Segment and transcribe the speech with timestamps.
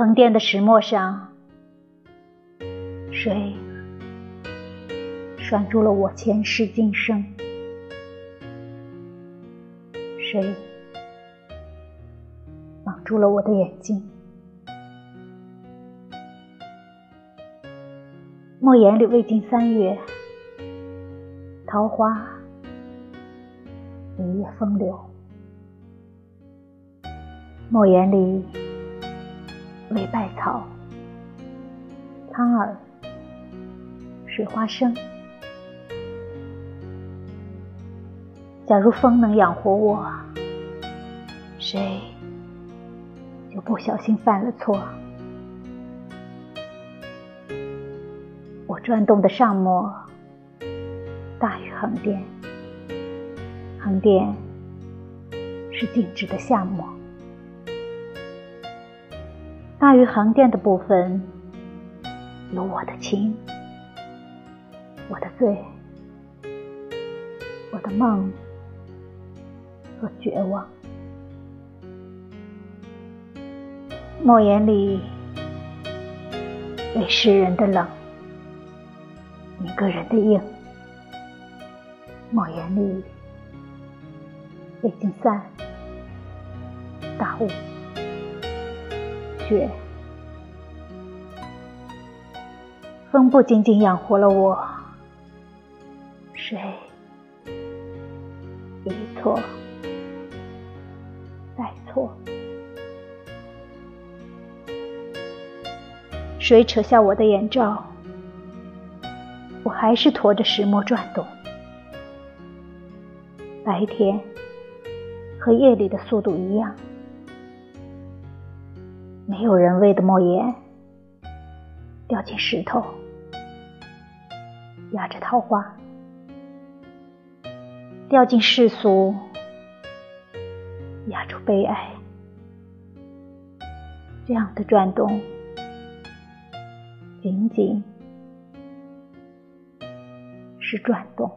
[0.00, 1.28] 横店的石磨上，
[3.12, 3.52] 谁
[5.36, 7.22] 拴住了我前世今生？
[10.18, 10.54] 谁
[12.82, 14.02] 绑住了我的眼睛？
[18.58, 19.98] 莫言里未尽三月，
[21.66, 22.26] 桃花
[24.16, 24.98] 一夜风流。
[27.68, 28.42] 莫言里
[29.90, 30.64] 为百草，
[32.32, 32.76] 苍耳
[34.26, 34.94] 水花生。
[38.66, 40.06] 假如风能养活我，
[41.58, 42.00] 谁
[43.52, 44.78] 就不小心犯了错？
[48.68, 49.92] 我转动的上磨
[51.40, 52.22] 大于横店，
[53.80, 54.32] 横店
[55.72, 56.86] 是静止的下磨。
[59.80, 61.22] 大于横店的部分
[62.52, 63.34] 有我的情，
[65.08, 65.56] 我的罪，
[67.72, 68.30] 我的梦
[69.98, 70.68] 和绝望。
[74.22, 75.00] 莫言里
[76.94, 77.88] 为诗人的冷。
[79.64, 80.38] 一个人的硬，
[82.30, 83.02] 莫言里
[84.82, 85.42] 未经散，
[87.18, 87.48] 大雾
[89.50, 89.68] 雪，
[93.10, 94.56] 风不仅仅养活了我，
[96.34, 96.56] 水
[98.84, 99.40] 一错
[101.58, 102.16] 再错？
[106.38, 107.84] 谁扯下我的眼罩？
[109.64, 111.26] 我还是驮着石磨转动，
[113.64, 114.20] 白天
[115.40, 116.72] 和夜里的速度一样。
[119.30, 120.52] 没有人为的莫言
[122.08, 122.84] 掉进石头，
[124.90, 125.64] 压着桃花
[128.08, 129.14] 掉进世俗，
[131.06, 131.90] 压住悲哀。
[134.26, 135.20] 这样的转动，
[137.22, 137.80] 仅仅。
[140.58, 141.30] 是转动。